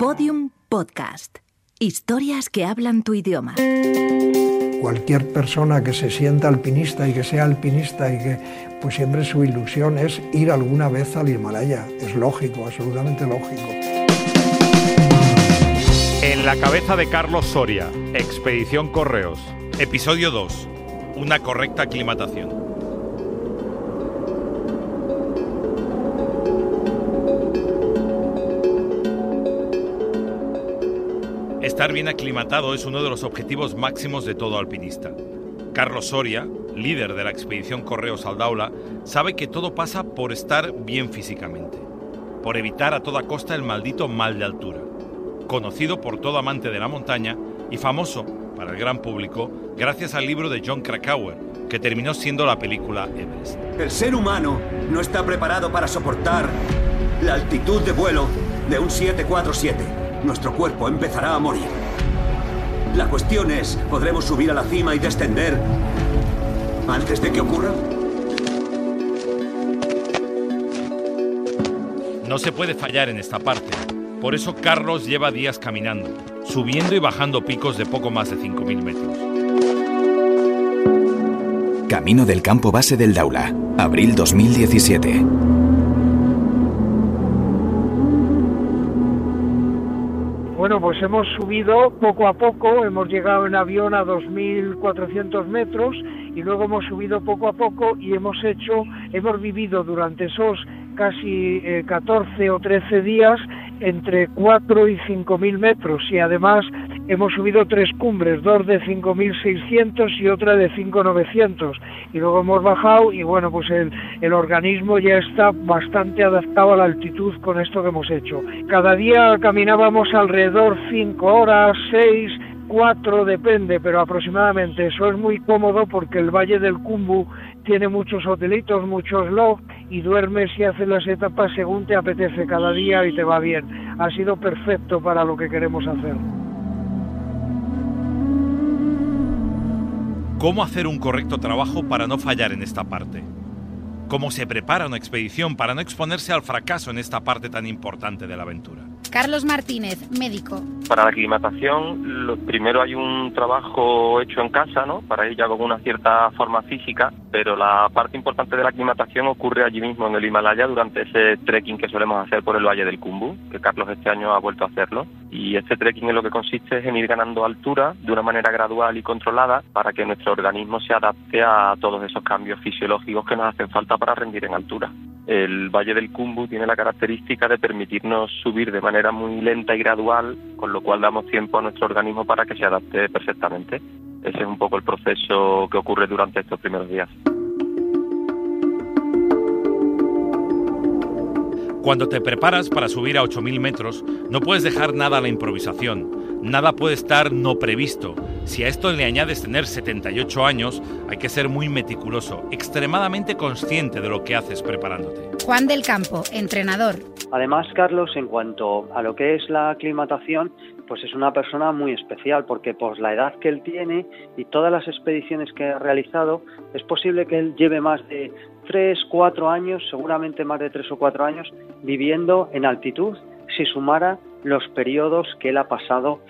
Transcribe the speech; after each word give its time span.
Podium 0.00 0.48
Podcast. 0.70 1.40
Historias 1.78 2.48
que 2.48 2.64
hablan 2.64 3.02
tu 3.02 3.12
idioma. 3.12 3.56
Cualquier 4.80 5.30
persona 5.30 5.84
que 5.84 5.92
se 5.92 6.08
sienta 6.08 6.48
alpinista 6.48 7.06
y 7.06 7.12
que 7.12 7.22
sea 7.22 7.44
alpinista 7.44 8.10
y 8.10 8.16
que 8.16 8.38
pues 8.80 8.94
siempre 8.94 9.26
su 9.26 9.44
ilusión 9.44 9.98
es 9.98 10.22
ir 10.32 10.50
alguna 10.52 10.88
vez 10.88 11.18
al 11.18 11.28
Himalaya. 11.28 11.86
Es 12.00 12.16
lógico, 12.16 12.64
absolutamente 12.64 13.26
lógico. 13.26 13.68
En 16.22 16.46
la 16.46 16.56
cabeza 16.56 16.96
de 16.96 17.06
Carlos 17.06 17.44
Soria, 17.44 17.90
Expedición 18.14 18.90
Correos, 18.90 19.38
episodio 19.78 20.30
2, 20.30 20.66
una 21.16 21.40
correcta 21.40 21.82
aclimatación. 21.82 22.69
Estar 31.80 31.94
bien 31.94 32.08
aclimatado 32.08 32.74
es 32.74 32.84
uno 32.84 33.02
de 33.02 33.08
los 33.08 33.24
objetivos 33.24 33.74
máximos 33.74 34.26
de 34.26 34.34
todo 34.34 34.58
alpinista. 34.58 35.12
Carlos 35.72 36.08
Soria, 36.08 36.46
líder 36.76 37.14
de 37.14 37.24
la 37.24 37.30
expedición 37.30 37.80
Correos 37.80 38.26
al 38.26 38.36
Daula, 38.36 38.70
sabe 39.04 39.34
que 39.34 39.46
todo 39.46 39.74
pasa 39.74 40.04
por 40.04 40.30
estar 40.30 40.74
bien 40.84 41.10
físicamente, 41.10 41.78
por 42.42 42.58
evitar 42.58 42.92
a 42.92 43.00
toda 43.00 43.22
costa 43.22 43.54
el 43.54 43.62
maldito 43.62 44.08
mal 44.08 44.38
de 44.38 44.44
altura, 44.44 44.80
conocido 45.46 46.02
por 46.02 46.18
todo 46.20 46.36
amante 46.36 46.68
de 46.68 46.78
la 46.78 46.86
montaña 46.86 47.38
y 47.70 47.78
famoso 47.78 48.26
para 48.54 48.72
el 48.72 48.76
gran 48.76 49.00
público 49.00 49.50
gracias 49.74 50.14
al 50.14 50.26
libro 50.26 50.50
de 50.50 50.60
John 50.62 50.82
Krakauer, 50.82 51.38
que 51.70 51.78
terminó 51.78 52.12
siendo 52.12 52.44
la 52.44 52.58
película 52.58 53.04
Everest. 53.06 53.56
El 53.78 53.90
ser 53.90 54.14
humano 54.14 54.60
no 54.90 55.00
está 55.00 55.24
preparado 55.24 55.72
para 55.72 55.88
soportar 55.88 56.46
la 57.22 57.32
altitud 57.32 57.80
de 57.80 57.92
vuelo 57.92 58.26
de 58.68 58.78
un 58.78 58.90
747 58.90 59.99
nuestro 60.24 60.52
cuerpo 60.52 60.88
empezará 60.88 61.34
a 61.34 61.38
morir. 61.38 61.68
La 62.94 63.08
cuestión 63.08 63.50
es, 63.50 63.78
¿podremos 63.88 64.24
subir 64.24 64.50
a 64.50 64.54
la 64.54 64.64
cima 64.64 64.94
y 64.94 64.98
descender 64.98 65.58
antes 66.88 67.20
de 67.20 67.32
que 67.32 67.40
ocurra? 67.40 67.72
No 72.28 72.38
se 72.38 72.52
puede 72.52 72.74
fallar 72.74 73.08
en 73.08 73.18
esta 73.18 73.38
parte. 73.38 73.70
Por 74.20 74.34
eso 74.34 74.54
Carlos 74.54 75.06
lleva 75.06 75.30
días 75.30 75.58
caminando, 75.58 76.10
subiendo 76.44 76.94
y 76.94 76.98
bajando 76.98 77.44
picos 77.44 77.78
de 77.78 77.86
poco 77.86 78.10
más 78.10 78.30
de 78.30 78.36
5.000 78.36 78.82
metros. 78.82 79.30
Camino 81.88 82.26
del 82.26 82.42
campo 82.42 82.70
base 82.70 82.96
del 82.96 83.14
Daula, 83.14 83.52
abril 83.78 84.14
2017. 84.14 85.24
Pues 90.80 91.02
hemos 91.02 91.28
subido 91.36 91.90
poco 92.00 92.26
a 92.26 92.32
poco, 92.32 92.86
hemos 92.86 93.06
llegado 93.08 93.46
en 93.46 93.54
avión 93.54 93.92
a 93.92 94.02
2.400 94.02 95.46
metros 95.46 95.94
y 96.34 96.42
luego 96.42 96.64
hemos 96.64 96.86
subido 96.86 97.20
poco 97.20 97.48
a 97.48 97.52
poco 97.52 97.98
y 97.98 98.14
hemos 98.14 98.42
hecho, 98.42 98.84
hemos 99.12 99.38
vivido 99.42 99.84
durante 99.84 100.24
esos 100.24 100.58
casi 100.94 101.62
14 101.86 102.30
eh, 102.38 102.50
o 102.50 102.58
13 102.58 103.02
días 103.02 103.38
entre 103.80 104.28
4 104.28 104.88
y 104.88 104.96
5.000 105.00 105.58
metros 105.58 106.02
y 106.10 106.18
además 106.18 106.64
hemos 107.08 107.32
subido 107.32 107.64
tres 107.66 107.90
cumbres, 107.98 108.42
dos 108.42 108.66
de 108.66 108.80
5.600 108.80 110.20
y 110.20 110.28
otra 110.28 110.56
de 110.56 110.70
5.900 110.70 111.72
y 112.12 112.18
luego 112.18 112.40
hemos 112.40 112.62
bajado 112.62 113.12
y 113.12 113.22
bueno, 113.22 113.50
pues 113.50 113.68
el, 113.70 113.90
el 114.20 114.32
organismo 114.32 114.98
ya 114.98 115.18
está 115.18 115.50
bastante 115.52 116.24
adaptado 116.24 116.72
a 116.72 116.76
la 116.76 116.84
altitud 116.84 117.40
con 117.40 117.60
esto 117.60 117.82
que 117.82 117.88
hemos 117.88 118.10
hecho. 118.10 118.42
Cada 118.68 118.94
día 118.96 119.36
caminábamos 119.40 120.12
alrededor 120.14 120.76
5 120.90 121.26
horas, 121.26 121.76
6, 121.90 122.32
4, 122.70 123.24
depende, 123.24 123.80
pero 123.80 124.00
aproximadamente. 124.00 124.86
Eso 124.86 125.10
es 125.10 125.18
muy 125.18 125.40
cómodo 125.40 125.86
porque 125.86 126.20
el 126.20 126.30
Valle 126.30 126.60
del 126.60 126.78
Cumbu 126.78 127.26
tiene 127.64 127.88
muchos 127.88 128.24
hotelitos, 128.24 128.86
muchos 128.86 129.30
lofts 129.30 129.64
y 129.90 130.00
duermes 130.00 130.50
y 130.56 130.62
haces 130.62 130.86
las 130.86 131.06
etapas 131.06 131.50
según 131.56 131.86
te 131.86 131.96
apetece 131.96 132.46
cada 132.46 132.72
día 132.72 133.04
y 133.04 133.14
te 133.14 133.24
va 133.24 133.40
bien. 133.40 133.64
Ha 133.98 134.08
sido 134.10 134.36
perfecto 134.36 135.00
para 135.00 135.24
lo 135.24 135.36
que 135.36 135.48
queremos 135.50 135.86
hacer. 135.86 136.39
¿Cómo 140.40 140.62
hacer 140.62 140.86
un 140.86 140.98
correcto 140.98 141.36
trabajo 141.36 141.86
para 141.86 142.06
no 142.06 142.16
fallar 142.16 142.52
en 142.52 142.62
esta 142.62 142.82
parte? 142.82 143.22
¿Cómo 144.08 144.30
se 144.30 144.46
prepara 144.46 144.86
una 144.86 144.96
expedición 144.96 145.54
para 145.54 145.74
no 145.74 145.82
exponerse 145.82 146.32
al 146.32 146.40
fracaso 146.40 146.90
en 146.90 146.96
esta 146.96 147.20
parte 147.20 147.50
tan 147.50 147.66
importante 147.66 148.26
de 148.26 148.38
la 148.38 148.44
aventura? 148.44 148.89
Carlos 149.10 149.44
Martínez, 149.44 150.08
médico. 150.16 150.62
Para 150.88 151.04
la 151.04 151.10
aclimatación, 151.10 152.38
primero 152.46 152.80
hay 152.80 152.94
un 152.94 153.32
trabajo 153.34 154.20
hecho 154.20 154.40
en 154.40 154.50
casa, 154.50 154.86
¿no? 154.86 155.02
Para 155.02 155.28
ir 155.28 155.36
ya 155.36 155.48
con 155.48 155.60
una 155.60 155.78
cierta 155.80 156.30
forma 156.32 156.62
física, 156.62 157.12
pero 157.30 157.56
la 157.56 157.88
parte 157.92 158.16
importante 158.16 158.56
de 158.56 158.62
la 158.62 158.68
aclimatación 158.68 159.26
ocurre 159.26 159.64
allí 159.64 159.80
mismo 159.80 160.06
en 160.06 160.14
el 160.14 160.24
Himalaya 160.24 160.66
durante 160.66 161.02
ese 161.02 161.36
trekking 161.44 161.78
que 161.78 161.88
solemos 161.88 162.24
hacer 162.24 162.42
por 162.42 162.56
el 162.56 162.64
Valle 162.64 162.84
del 162.84 163.00
Kumbu, 163.00 163.36
que 163.50 163.60
Carlos 163.60 163.88
este 163.88 164.10
año 164.10 164.32
ha 164.32 164.38
vuelto 164.38 164.64
a 164.64 164.68
hacerlo. 164.68 165.06
Y 165.30 165.56
este 165.56 165.76
trekking 165.76 166.08
en 166.08 166.14
lo 166.14 166.22
que 166.22 166.30
consiste 166.30 166.78
es 166.78 166.84
en 166.84 166.96
ir 166.96 167.06
ganando 167.08 167.44
altura 167.44 167.94
de 168.00 168.12
una 168.12 168.22
manera 168.22 168.50
gradual 168.50 168.96
y 168.96 169.02
controlada 169.02 169.62
para 169.72 169.92
que 169.92 170.04
nuestro 170.04 170.32
organismo 170.32 170.80
se 170.80 170.94
adapte 170.94 171.42
a 171.42 171.74
todos 171.80 172.02
esos 172.04 172.22
cambios 172.22 172.60
fisiológicos 172.60 173.24
que 173.26 173.36
nos 173.36 173.46
hacen 173.46 173.68
falta 173.70 173.96
para 173.96 174.14
rendir 174.14 174.44
en 174.44 174.54
altura. 174.54 174.90
El 175.30 175.70
Valle 175.70 175.94
del 175.94 176.10
Kumbu 176.10 176.48
tiene 176.48 176.66
la 176.66 176.74
característica 176.74 177.46
de 177.46 177.56
permitirnos 177.56 178.32
subir 178.42 178.72
de 178.72 178.80
manera 178.80 179.12
muy 179.12 179.40
lenta 179.40 179.76
y 179.76 179.78
gradual, 179.78 180.36
con 180.56 180.72
lo 180.72 180.80
cual 180.80 181.00
damos 181.00 181.24
tiempo 181.26 181.56
a 181.56 181.62
nuestro 181.62 181.86
organismo 181.86 182.24
para 182.24 182.44
que 182.44 182.56
se 182.56 182.64
adapte 182.64 183.08
perfectamente. 183.08 183.76
Ese 184.24 184.38
es 184.38 184.44
un 184.44 184.58
poco 184.58 184.76
el 184.76 184.82
proceso 184.82 185.68
que 185.70 185.78
ocurre 185.78 186.08
durante 186.08 186.40
estos 186.40 186.58
primeros 186.58 186.88
días. 186.88 187.08
Cuando 191.80 192.08
te 192.08 192.20
preparas 192.20 192.68
para 192.68 192.88
subir 192.88 193.16
a 193.16 193.22
8.000 193.22 193.60
metros, 193.60 194.04
no 194.30 194.40
puedes 194.40 194.64
dejar 194.64 194.94
nada 194.94 195.18
a 195.18 195.20
la 195.20 195.28
improvisación. 195.28 196.10
Nada 196.42 196.72
puede 196.72 196.94
estar 196.94 197.32
no 197.32 197.58
previsto. 197.58 198.14
Si 198.44 198.64
a 198.64 198.68
esto 198.68 198.90
le 198.92 199.04
añades 199.04 199.42
tener 199.42 199.66
78 199.66 200.46
años, 200.46 200.82
hay 201.08 201.18
que 201.18 201.28
ser 201.28 201.48
muy 201.50 201.68
meticuloso, 201.68 202.44
extremadamente 202.50 203.36
consciente 203.36 204.00
de 204.00 204.08
lo 204.08 204.24
que 204.24 204.34
haces 204.34 204.62
preparándote. 204.62 205.44
Juan 205.44 205.66
del 205.66 205.82
Campo, 205.82 206.22
entrenador. 206.32 206.96
Además, 207.30 207.66
Carlos, 207.74 208.10
en 208.16 208.26
cuanto 208.26 208.88
a 208.94 209.02
lo 209.02 209.14
que 209.14 209.34
es 209.34 209.48
la 209.50 209.70
aclimatación, 209.70 210.52
pues 210.88 211.04
es 211.04 211.14
una 211.14 211.32
persona 211.32 211.72
muy 211.72 211.92
especial 211.92 212.46
porque 212.46 212.74
por 212.74 212.98
la 212.98 213.14
edad 213.14 213.34
que 213.38 213.48
él 213.48 213.62
tiene 213.62 214.06
y 214.36 214.44
todas 214.46 214.72
las 214.72 214.88
expediciones 214.88 215.52
que 215.52 215.64
ha 215.64 215.78
realizado, 215.78 216.42
es 216.74 216.82
posible 216.84 217.26
que 217.26 217.38
él 217.38 217.54
lleve 217.54 217.80
más 217.80 218.00
de 218.08 218.32
tres, 218.66 218.98
cuatro 219.10 219.50
años, 219.50 219.82
seguramente 219.90 220.44
más 220.44 220.58
de 220.58 220.70
tres 220.70 220.90
o 220.90 220.96
cuatro 220.98 221.24
años, 221.24 221.48
viviendo 221.82 222.48
en 222.52 222.64
altitud, 222.64 223.16
si 223.56 223.64
sumara 223.66 224.18
los 224.44 224.66
periodos 224.68 225.26
que 225.38 225.50
él 225.50 225.58
ha 225.58 225.68
pasado 225.68 226.20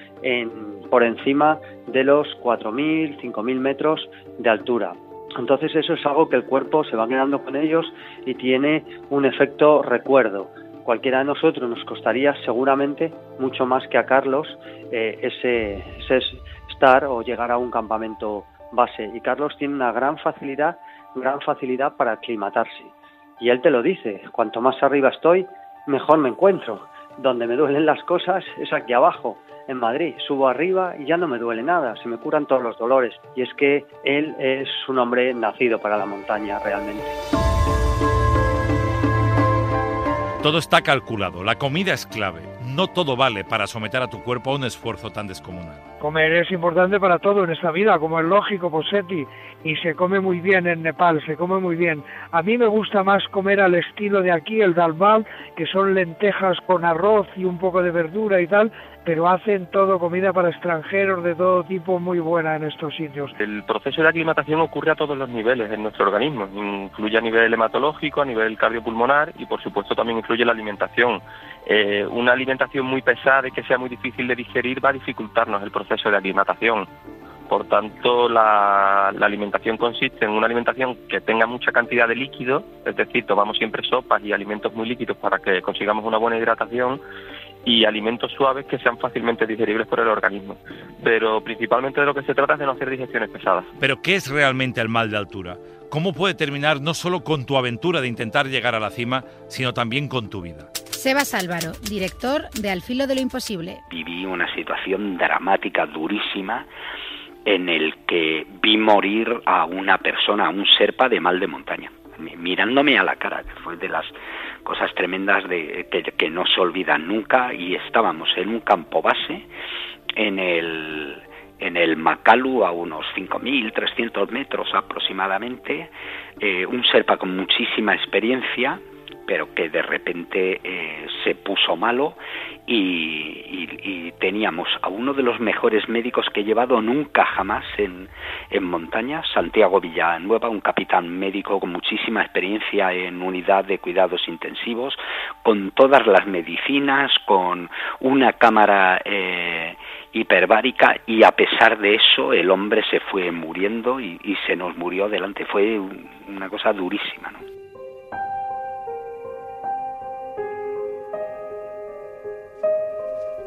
por 0.91 1.03
encima 1.03 1.59
de 1.87 2.05
los 2.05 2.27
4.000, 2.43 3.21
5.000 3.21 3.59
metros 3.59 4.09
de 4.39 4.51
altura. 4.51 4.93
Entonces 5.39 5.75
eso 5.75 5.95
es 5.95 6.05
algo 6.05 6.29
que 6.29 6.37
el 6.37 6.45
cuerpo 6.45 6.85
se 6.85 6.97
va 6.97 7.09
quedando 7.09 7.43
con 7.43 7.57
ellos 7.57 7.87
y 8.27 8.35
tiene 8.35 8.85
un 9.11 9.25
efecto 9.25 9.83
recuerdo 9.83 10.49
cualquiera 10.91 11.19
de 11.19 11.25
nosotros 11.25 11.71
nos 11.71 11.85
costaría 11.85 12.35
seguramente 12.45 13.13
mucho 13.39 13.65
más 13.65 13.87
que 13.87 13.97
a 13.97 14.07
Carlos 14.07 14.49
eh, 14.91 15.21
ese, 15.23 15.85
estar 16.69 17.05
o 17.05 17.23
llegar 17.23 17.53
a 17.53 17.59
un 17.59 17.71
campamento 17.71 18.45
base. 18.73 19.09
Y 19.15 19.21
Carlos 19.21 19.55
tiene 19.57 19.75
una 19.75 19.93
gran 19.93 20.19
facilidad, 20.19 20.79
gran 21.15 21.41
facilidad 21.43 21.95
para 21.95 22.13
aclimatarse. 22.13 22.83
Y 23.39 23.51
él 23.51 23.61
te 23.61 23.71
lo 23.71 23.83
dice, 23.83 24.23
cuanto 24.33 24.61
más 24.61 24.83
arriba 24.83 25.11
estoy, 25.11 25.47
mejor 25.87 26.19
me 26.19 26.29
encuentro. 26.29 26.89
Donde 27.19 27.47
me 27.47 27.57
duelen 27.57 27.87
las 27.87 28.03
cosas 28.05 28.45
es 28.59 28.73
aquí 28.73 28.93
abajo, 28.93 29.37
en 29.69 29.79
Madrid. 29.79 30.15
Subo 30.27 30.49
arriba 30.49 30.95
y 30.99 31.07
ya 31.07 31.17
no 31.17 31.29
me 31.29 31.39
duele 31.39 31.63
nada, 31.63 31.95
se 31.97 32.09
me 32.09 32.19
curan 32.19 32.47
todos 32.47 32.63
los 32.63 32.79
dolores. 32.79 33.15
Y 33.37 33.43
es 33.43 33.53
que 33.55 33.87
él 34.05 34.35
es 34.39 34.69
un 34.89 34.99
hombre 34.99 35.33
nacido 35.35 35.79
para 35.79 35.97
la 35.97 36.07
montaña 36.07 36.59
realmente. 36.59 37.05
Todo 40.43 40.59
está 40.59 40.81
calculado, 40.81 41.45
la 41.45 41.57
comida 41.57 41.93
es 41.93 42.07
clave. 42.07 42.41
No 42.65 42.87
todo 42.87 43.15
vale 43.17 43.45
para 43.45 43.67
someter 43.67 44.03
a 44.03 44.09
tu 44.09 44.23
cuerpo 44.23 44.53
a 44.53 44.55
un 44.57 44.65
esfuerzo 44.65 45.11
tan 45.11 45.27
descomunal. 45.27 45.90
Comer 46.01 46.33
es 46.33 46.51
importante 46.51 46.99
para 46.99 47.19
todo 47.19 47.45
en 47.45 47.51
esta 47.51 47.71
vida, 47.71 47.99
como 47.99 48.19
es 48.19 48.25
lógico, 48.25 48.71
Posetti, 48.71 49.27
y 49.63 49.77
se 49.77 49.95
come 49.95 50.19
muy 50.19 50.41
bien 50.41 50.67
en 50.67 50.83
Nepal, 50.83 51.23
se 51.27 51.37
come 51.37 51.61
muy 51.61 51.77
bien. 51.77 52.03
A 52.33 52.43
mí 52.43 52.57
me 52.57 52.67
gusta 52.67 53.05
más 53.05 53.23
comer 53.29 53.61
al 53.61 53.75
estilo 53.75 54.23
de 54.23 54.33
aquí, 54.33 54.63
el 54.63 54.73
dalbal, 54.73 55.27
que 55.57 55.67
son 55.67 55.95
lentejas 55.95 56.57
con 56.67 56.87
arroz 56.87 57.27
y 57.37 57.45
un 57.45 57.59
poco 57.59 57.83
de 57.83 57.91
verdura 57.91 58.41
y 58.41 58.47
tal, 58.47 58.73
pero 59.05 59.29
hacen 59.29 59.67
todo 59.67 59.99
comida 59.99 60.33
para 60.33 60.49
extranjeros 60.49 61.23
de 61.23 61.35
todo 61.35 61.65
tipo 61.65 61.99
muy 61.99 62.19
buena 62.19 62.57
en 62.57 62.65
estos 62.65 62.95
sitios. 62.97 63.31
El 63.39 63.63
proceso 63.65 64.01
de 64.01 64.09
aclimatación 64.09 64.61
ocurre 64.63 64.93
a 64.93 64.95
todos 64.95 65.19
los 65.19 65.29
niveles 65.29 65.71
en 65.71 65.83
nuestro 65.83 66.07
organismo, 66.07 66.49
incluye 66.55 67.19
a 67.19 67.21
nivel 67.21 67.53
hematológico, 67.53 68.23
a 68.23 68.25
nivel 68.25 68.57
cardiopulmonar 68.57 69.35
y 69.39 69.45
por 69.45 69.63
supuesto 69.63 69.95
también 69.95 70.19
influye 70.19 70.47
la 70.47 70.53
alimentación. 70.53 71.21
Eh, 71.67 72.07
una 72.11 72.33
alimentación 72.33 72.87
muy 72.87 73.03
pesada 73.03 73.49
y 73.49 73.53
que 73.53 73.63
sea 73.65 73.77
muy 73.77 73.91
difícil 73.91 74.27
de 74.27 74.35
digerir 74.35 74.83
va 74.83 74.91
a 74.91 74.95
dificultarnos 74.95 75.63
el 75.63 75.71
proceso 75.71 75.90
de 75.91 76.17
aclimatación. 76.17 76.87
Por 77.49 77.67
tanto, 77.67 78.29
la, 78.29 79.09
alimentación 79.09 79.77
consiste 79.77 80.25
en 80.25 80.31
una 80.31 80.47
alimentación 80.47 80.97
que 81.09 81.21
tenga 81.21 81.47
mucha 81.47 81.73
cantidad 81.73 82.07
de 82.07 82.15
líquido, 82.15 82.63
es 82.87 82.95
decir, 82.95 83.27
tomamos 83.27 83.59
siempre 83.59 83.83
sopas 83.83 84.23
y 84.23 84.33
alimentos 84.33 84.73
muy 84.73 84.89
líquidos 84.89 85.17
para 85.17 85.41
que 85.41 85.61
consigamos 85.61 86.05
una 86.05 86.17
buena 86.17 86.39
hidratación 86.39 87.01
y 87.65 87.85
alimentos 87.85 88.31
suaves 88.33 88.67
que 88.67 88.79
sean 88.79 88.99
fácilmente 88.99 89.47
digeribles 89.47 89.89
por 89.89 89.99
el 89.99 90.07
organismo. 90.07 90.57
Pero 91.03 91.43
principalmente 91.43 92.01
de 92.01 92.07
lo 92.07 92.15
que 92.15 92.23
se 92.23 92.35
trata 92.35 92.53
es 92.53 92.61
de 92.61 92.67
no 92.67 92.73
hacer 92.73 92.89
digestiones 92.89 93.31
pesadas. 93.31 93.65
Pero 93.81 94.01
¿qué 94.01 94.15
es 94.15 94.31
realmente 94.31 94.81
el 94.81 94.89
mal 94.89 95.11
de 95.11 95.17
altura? 95.17 95.59
¿Cómo 95.91 96.13
puede 96.13 96.35
terminar 96.35 96.81
no 96.81 96.95
solo 96.95 97.25
con 97.25 97.47
tu 97.47 97.57
aventura 97.57 98.01
de 98.01 98.07
intentar 98.07 98.47
llegar 98.47 98.77
a 98.77 98.81
la 98.81 98.91
cima, 98.91 99.25
sino 99.49 99.75
también 99.75 100.07
con 100.07 100.31
tu 100.31 100.41
vida? 100.41 100.71
Sebas 101.01 101.33
Álvaro, 101.33 101.73
director 101.89 102.51
de 102.61 102.69
Al 102.69 102.83
filo 102.83 103.07
de 103.07 103.15
lo 103.15 103.23
imposible. 103.23 103.79
Viví 103.89 104.27
una 104.27 104.55
situación 104.55 105.17
dramática, 105.17 105.87
durísima, 105.87 106.67
en 107.47 107.71
el 107.71 108.05
que 108.07 108.47
vi 108.61 108.77
morir 108.77 109.41
a 109.47 109.65
una 109.65 109.97
persona, 109.97 110.45
a 110.45 110.51
un 110.51 110.67
serpa 110.67 111.09
de 111.09 111.19
mal 111.19 111.41
de 111.41 111.47
montaña, 111.47 111.91
mirándome 112.19 112.99
a 112.99 113.03
la 113.03 113.17
cara, 113.17 113.43
que 113.43 113.63
fue 113.63 113.79
de 113.79 113.89
las 113.89 114.05
cosas 114.63 114.95
tremendas 114.95 115.49
de, 115.49 115.89
que, 116.19 116.29
no 116.29 116.45
se 116.45 116.61
olvidan 116.61 117.09
nunca, 117.09 117.55
y 117.55 117.77
estábamos 117.77 118.29
en 118.37 118.51
un 118.51 118.61
campo 118.61 119.01
base, 119.01 119.47
en 120.15 120.39
el, 120.39 121.17
en 121.61 121.79
el 121.79 121.97
Macalu, 121.97 122.63
a 122.67 122.73
unos 122.73 123.07
5.300 123.17 124.29
metros 124.33 124.69
aproximadamente, 124.75 125.89
eh, 126.41 126.67
un 126.67 126.85
serpa 126.85 127.17
con 127.17 127.35
muchísima 127.35 127.95
experiencia, 127.95 128.79
pero 129.31 129.55
que 129.55 129.69
de 129.69 129.81
repente 129.81 130.61
eh, 130.65 131.07
se 131.23 131.37
puso 131.37 131.77
malo 131.77 132.17
y, 132.67 134.11
teníamos 134.19 134.69
a 134.83 134.89
uno 134.89 135.15
de 135.15 135.23
los 135.23 135.41
mejores 135.41 135.89
médicos 135.89 136.27
que 136.35 136.41
he 136.41 136.45
llevado 136.45 136.83
nunca 136.83 137.25
jamás 137.25 137.65
en, 137.79 138.09
montaña, 138.61 139.23
Santiago 139.33 139.81
Villanueva, 139.81 140.51
un 140.51 140.61
capitán 140.61 141.09
médico 141.09 141.59
con 141.59 141.73
muchísima 141.73 142.23
experiencia 142.23 142.93
en 142.93 143.23
unidad 143.23 143.65
de 143.65 143.79
cuidados 143.79 144.29
intensivos, 144.29 144.95
con 145.43 145.71
todas 145.71 146.07
las 146.07 146.27
medicinas, 146.27 147.11
con 147.25 147.71
una 148.01 148.35
cámara 148.35 149.01
eh, 149.05 149.75
hiperbárica 150.13 151.01
y 151.07 151.23
a 151.23 151.31
pesar 151.33 151.79
de 151.79 151.95
eso 151.95 152.33
el 152.35 152.51
hombre 152.51 152.83
se 152.91 153.01
fue 153.01 153.31
muriendo 153.31 154.01
y, 154.01 154.21
y 154.23 154.37
se 154.47 154.55
nos 154.55 154.77
murió 154.77 155.09
delante. 155.09 155.47
Fue 155.47 155.79
una 155.79 156.49
cosa 156.51 156.73
durísima. 156.73 157.31
¿no? 157.31 157.60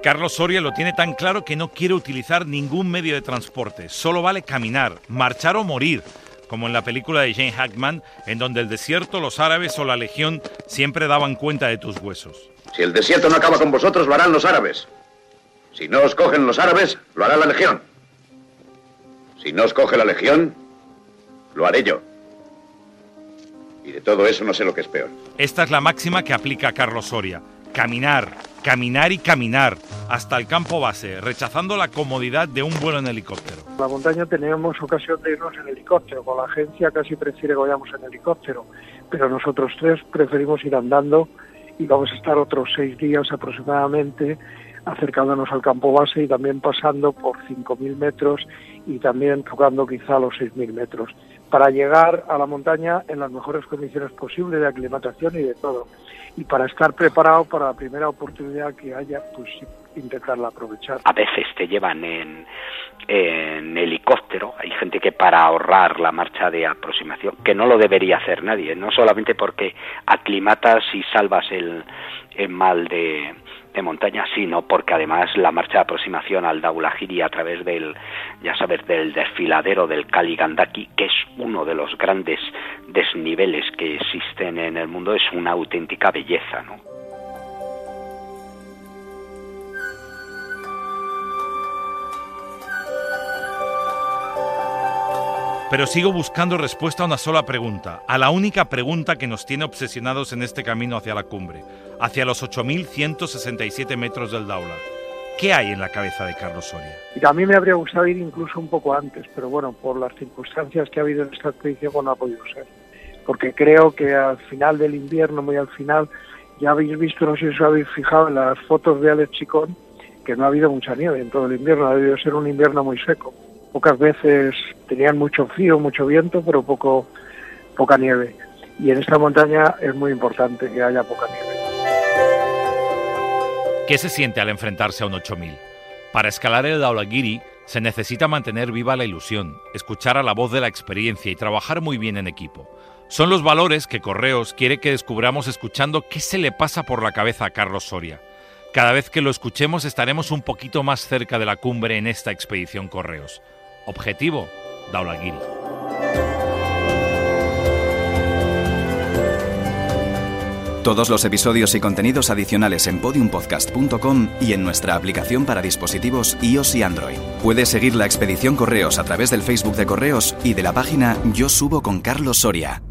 Carlos 0.03 0.33
Soria 0.33 0.59
lo 0.59 0.73
tiene 0.73 0.91
tan 0.91 1.13
claro 1.13 1.45
que 1.45 1.55
no 1.55 1.69
quiere 1.69 1.93
utilizar 1.93 2.45
ningún 2.45 2.91
medio 2.91 3.15
de 3.15 3.21
transporte, 3.21 3.87
solo 3.87 4.21
vale 4.21 4.41
caminar, 4.41 4.99
marchar 5.07 5.55
o 5.55 5.63
morir, 5.63 6.03
como 6.49 6.67
en 6.67 6.73
la 6.73 6.83
película 6.83 7.21
de 7.21 7.33
Jane 7.33 7.53
Hackman, 7.53 8.03
en 8.27 8.37
donde 8.37 8.59
el 8.59 8.67
desierto, 8.67 9.21
los 9.21 9.39
árabes 9.39 9.79
o 9.79 9.85
la 9.85 9.95
legión 9.95 10.41
siempre 10.67 11.07
daban 11.07 11.35
cuenta 11.35 11.67
de 11.67 11.77
tus 11.77 11.99
huesos. 11.99 12.49
Si 12.75 12.81
el 12.81 12.91
desierto 12.91 13.29
no 13.29 13.37
acaba 13.37 13.57
con 13.57 13.71
vosotros, 13.71 14.05
lo 14.05 14.13
harán 14.13 14.33
los 14.33 14.43
árabes. 14.43 14.89
Si 15.71 15.87
no 15.87 16.01
os 16.01 16.15
cogen 16.15 16.45
los 16.45 16.59
árabes, 16.59 16.97
lo 17.15 17.23
hará 17.23 17.37
la 17.37 17.45
legión. 17.45 17.81
Si 19.41 19.53
no 19.53 19.63
os 19.63 19.73
coge 19.73 19.95
la 19.95 20.03
legión, 20.03 20.53
lo 21.55 21.65
haré 21.65 21.81
yo. 21.81 22.01
Y 23.85 23.93
de 23.93 24.01
todo 24.01 24.27
eso 24.27 24.43
no 24.43 24.53
sé 24.53 24.65
lo 24.65 24.73
que 24.73 24.81
es 24.81 24.87
peor. 24.89 25.09
Esta 25.37 25.63
es 25.63 25.71
la 25.71 25.79
máxima 25.79 26.23
que 26.23 26.33
aplica 26.33 26.73
Carlos 26.73 27.05
Soria. 27.05 27.41
Caminar, 27.73 28.52
caminar 28.63 29.11
y 29.11 29.17
caminar 29.17 29.77
hasta 30.09 30.37
el 30.37 30.47
campo 30.47 30.79
base, 30.79 31.21
rechazando 31.21 31.77
la 31.77 31.89
comodidad 31.89 32.47
de 32.47 32.63
un 32.63 32.73
vuelo 32.81 32.99
en 32.99 33.07
helicóptero. 33.07 33.61
En 33.69 33.77
la 33.77 33.87
montaña 33.87 34.25
tenemos 34.25 34.81
ocasión 34.81 35.21
de 35.21 35.33
irnos 35.33 35.53
en 35.55 35.67
helicóptero, 35.67 36.23
con 36.23 36.37
la 36.37 36.45
agencia 36.45 36.89
casi 36.91 37.15
prefiere 37.15 37.53
que 37.53 37.59
vayamos 37.59 37.89
en 37.97 38.05
helicóptero, 38.05 38.65
pero 39.09 39.29
nosotros 39.29 39.71
tres 39.79 39.99
preferimos 40.11 40.63
ir 40.63 40.75
andando 40.75 41.27
y 41.77 41.85
vamos 41.85 42.09
a 42.11 42.15
estar 42.15 42.37
otros 42.37 42.69
seis 42.75 42.97
días 42.97 43.27
aproximadamente 43.31 44.37
acercándonos 44.85 45.51
al 45.51 45.61
campo 45.61 45.91
base 45.93 46.23
y 46.23 46.27
también 46.27 46.59
pasando 46.59 47.11
por 47.11 47.37
5.000 47.45 47.95
metros 47.97 48.45
y 48.85 48.99
también 48.99 49.43
tocando 49.43 49.87
quizá 49.87 50.19
los 50.19 50.33
6.000 50.35 50.73
metros, 50.73 51.09
para 51.49 51.69
llegar 51.69 52.25
a 52.27 52.37
la 52.37 52.45
montaña 52.45 53.03
en 53.07 53.19
las 53.19 53.31
mejores 53.31 53.65
condiciones 53.65 54.11
posibles 54.11 54.59
de 54.59 54.67
aclimatación 54.67 55.35
y 55.35 55.43
de 55.43 55.55
todo 55.55 55.87
y 56.35 56.43
para 56.43 56.65
estar 56.65 56.93
preparado 56.93 57.45
para 57.45 57.65
la 57.65 57.73
primera 57.73 58.09
oportunidad 58.09 58.73
que 58.75 58.93
haya, 58.93 59.21
pues 59.35 59.49
intentarla 59.95 60.47
aprovechar. 60.47 60.99
A 61.03 61.13
veces 61.13 61.45
te 61.55 61.67
llevan 61.67 62.03
en, 62.03 62.45
en 63.07 63.77
helicóptero, 63.77 64.55
hay 64.57 64.71
gente 64.71 64.99
que 64.99 65.11
para 65.11 65.43
ahorrar 65.43 65.99
la 65.99 66.11
marcha 66.11 66.49
de 66.49 66.65
aproximación, 66.65 67.35
que 67.43 67.53
no 67.53 67.67
lo 67.67 67.77
debería 67.77 68.17
hacer 68.17 68.43
nadie, 68.43 68.75
no 68.75 68.91
solamente 68.91 69.35
porque 69.35 69.75
aclimatas 70.05 70.83
y 70.93 71.03
salvas 71.13 71.45
el, 71.51 71.83
el 72.35 72.49
mal 72.49 72.87
de, 72.87 73.35
de 73.73 73.81
montaña, 73.81 74.25
sino 74.35 74.61
porque 74.63 74.93
además 74.93 75.35
la 75.35 75.51
marcha 75.51 75.73
de 75.73 75.79
aproximación 75.79 76.45
al 76.45 76.61
Daulahiri 76.61 77.21
a 77.21 77.29
través 77.29 77.65
del, 77.65 77.95
ya 78.43 78.55
sabes, 78.55 78.85
del 78.87 79.13
desfiladero 79.13 79.87
del 79.87 80.07
Kaligandaki, 80.07 80.89
que 80.95 81.05
es 81.05 81.13
uno 81.37 81.65
de 81.65 81.75
los 81.75 81.97
grandes 81.97 82.39
desniveles 82.87 83.65
que 83.77 83.95
existen 83.95 84.57
en 84.59 84.77
el 84.77 84.87
mundo, 84.87 85.13
es 85.13 85.23
una 85.31 85.51
auténtica 85.51 86.11
belleza, 86.11 86.61
¿no? 86.63 86.92
Pero 95.73 95.87
sigo 95.87 96.13
buscando 96.13 96.55
respuesta 96.55 97.01
a 97.01 97.07
una 97.07 97.17
sola 97.17 97.47
pregunta, 97.47 98.03
a 98.07 98.19
la 98.19 98.29
única 98.29 98.65
pregunta 98.65 99.15
que 99.15 99.25
nos 99.25 99.47
tiene 99.47 99.65
obsesionados 99.65 100.31
en 100.31 100.43
este 100.43 100.61
camino 100.61 100.97
hacia 100.97 101.15
la 101.15 101.23
cumbre, 101.23 101.63
hacia 101.99 102.25
los 102.25 102.43
8.167 102.43 103.97
metros 103.97 104.31
del 104.31 104.45
Daula. 104.45 104.75
¿Qué 105.39 105.51
hay 105.51 105.71
en 105.71 105.79
la 105.79 105.89
cabeza 105.89 106.27
de 106.27 106.35
Carlos 106.35 106.65
Soria? 106.65 106.93
a 107.23 107.33
mí 107.33 107.47
me 107.47 107.55
habría 107.55 107.73
gustado 107.73 108.05
ir 108.05 108.17
incluso 108.17 108.59
un 108.59 108.67
poco 108.67 108.93
antes, 108.93 109.25
pero 109.33 109.49
bueno, 109.49 109.73
por 109.73 109.97
las 109.97 110.13
circunstancias 110.13 110.91
que 110.91 110.99
ha 110.99 111.03
habido 111.03 111.23
en 111.23 111.33
esta 111.33 111.49
expedición 111.49 112.05
no 112.05 112.11
ha 112.11 112.15
podido 112.17 112.45
ser. 112.53 112.67
Porque 113.25 113.51
creo 113.53 113.95
que 113.95 114.13
al 114.13 114.37
final 114.37 114.77
del 114.77 114.93
invierno, 114.93 115.41
muy 115.41 115.55
al 115.55 115.69
final, 115.69 116.07
ya 116.61 116.69
habéis 116.69 116.99
visto, 116.99 117.25
no 117.25 117.33
sé 117.33 117.49
si 117.49 117.55
os 117.55 117.61
habéis 117.61 117.87
fijado 117.95 118.27
en 118.27 118.35
las 118.35 118.59
fotos 118.67 119.01
de 119.01 119.09
Alex 119.09 119.31
Chicón, 119.31 119.75
que 120.23 120.35
no 120.35 120.43
ha 120.43 120.49
habido 120.49 120.69
mucha 120.69 120.93
nieve 120.93 121.19
en 121.19 121.31
todo 121.31 121.47
el 121.47 121.53
invierno, 121.53 121.87
ha 121.87 121.95
debido 121.95 122.15
ser 122.19 122.35
un 122.35 122.47
invierno 122.47 122.83
muy 122.83 122.99
seco 122.99 123.33
pocas 123.73 123.97
veces 123.97 124.55
tenían 124.87 125.17
mucho 125.17 125.47
frío, 125.47 125.79
mucho 125.79 126.05
viento, 126.05 126.41
pero 126.41 126.63
poco, 126.63 127.05
poca 127.75 127.97
nieve. 127.97 128.35
Y 128.79 128.91
en 128.91 128.99
esta 128.99 129.17
montaña 129.17 129.75
es 129.81 129.93
muy 129.93 130.11
importante 130.11 130.71
que 130.71 130.81
haya 130.81 131.03
poca 131.03 131.25
nieve. 131.27 131.53
¿Qué 133.87 133.97
se 133.97 134.07
siente 134.07 134.39
al 134.39 134.49
enfrentarse 134.49 135.03
a 135.03 135.07
un 135.07 135.15
8000? 135.15 135.57
Para 136.13 136.29
escalar 136.29 136.65
el 136.65 136.79
Daulagiri 136.79 137.41
se 137.65 137.81
necesita 137.81 138.27
mantener 138.27 138.71
viva 138.71 138.95
la 138.95 139.05
ilusión, 139.05 139.57
escuchar 139.73 140.17
a 140.17 140.23
la 140.23 140.33
voz 140.33 140.51
de 140.51 140.61
la 140.61 140.67
experiencia 140.67 141.31
y 141.31 141.35
trabajar 141.35 141.81
muy 141.81 141.97
bien 141.97 142.17
en 142.17 142.27
equipo. 142.27 142.69
Son 143.07 143.29
los 143.29 143.43
valores 143.43 143.87
que 143.87 143.99
Correos 143.99 144.53
quiere 144.53 144.79
que 144.79 144.91
descubramos 144.91 145.47
escuchando 145.47 146.05
qué 146.09 146.19
se 146.19 146.37
le 146.37 146.51
pasa 146.51 146.83
por 146.83 147.03
la 147.03 147.11
cabeza 147.11 147.45
a 147.45 147.49
Carlos 147.49 147.85
Soria. 147.85 148.21
Cada 148.73 148.91
vez 148.91 149.09
que 149.09 149.21
lo 149.21 149.29
escuchemos 149.29 149.85
estaremos 149.85 150.31
un 150.31 150.41
poquito 150.41 150.83
más 150.83 151.07
cerca 151.07 151.37
de 151.37 151.45
la 151.45 151.57
cumbre 151.57 151.97
en 151.97 152.07
esta 152.07 152.31
expedición 152.31 152.87
Correos. 152.87 153.41
Objetivo, 153.85 154.47
Daulagiri. 154.91 155.37
Todos 160.83 161.09
los 161.09 161.23
episodios 161.23 161.75
y 161.75 161.79
contenidos 161.79 162.29
adicionales 162.29 162.87
en 162.87 162.99
podiumpodcast.com 162.99 164.29
y 164.41 164.51
en 164.51 164.63
nuestra 164.63 164.95
aplicación 164.95 165.45
para 165.45 165.61
dispositivos 165.61 166.37
iOS 166.41 166.75
y 166.75 166.83
Android. 166.83 167.17
Puedes 167.41 167.69
seguir 167.69 167.95
la 167.95 168.05
expedición 168.05 168.57
Correos 168.57 168.99
a 168.99 169.05
través 169.05 169.29
del 169.29 169.43
Facebook 169.43 169.77
de 169.77 169.85
Correos 169.85 170.35
y 170.43 170.53
de 170.53 170.63
la 170.63 170.73
página 170.73 171.17
Yo 171.33 171.47
Subo 171.47 171.81
con 171.81 172.01
Carlos 172.01 172.39
Soria. 172.39 172.81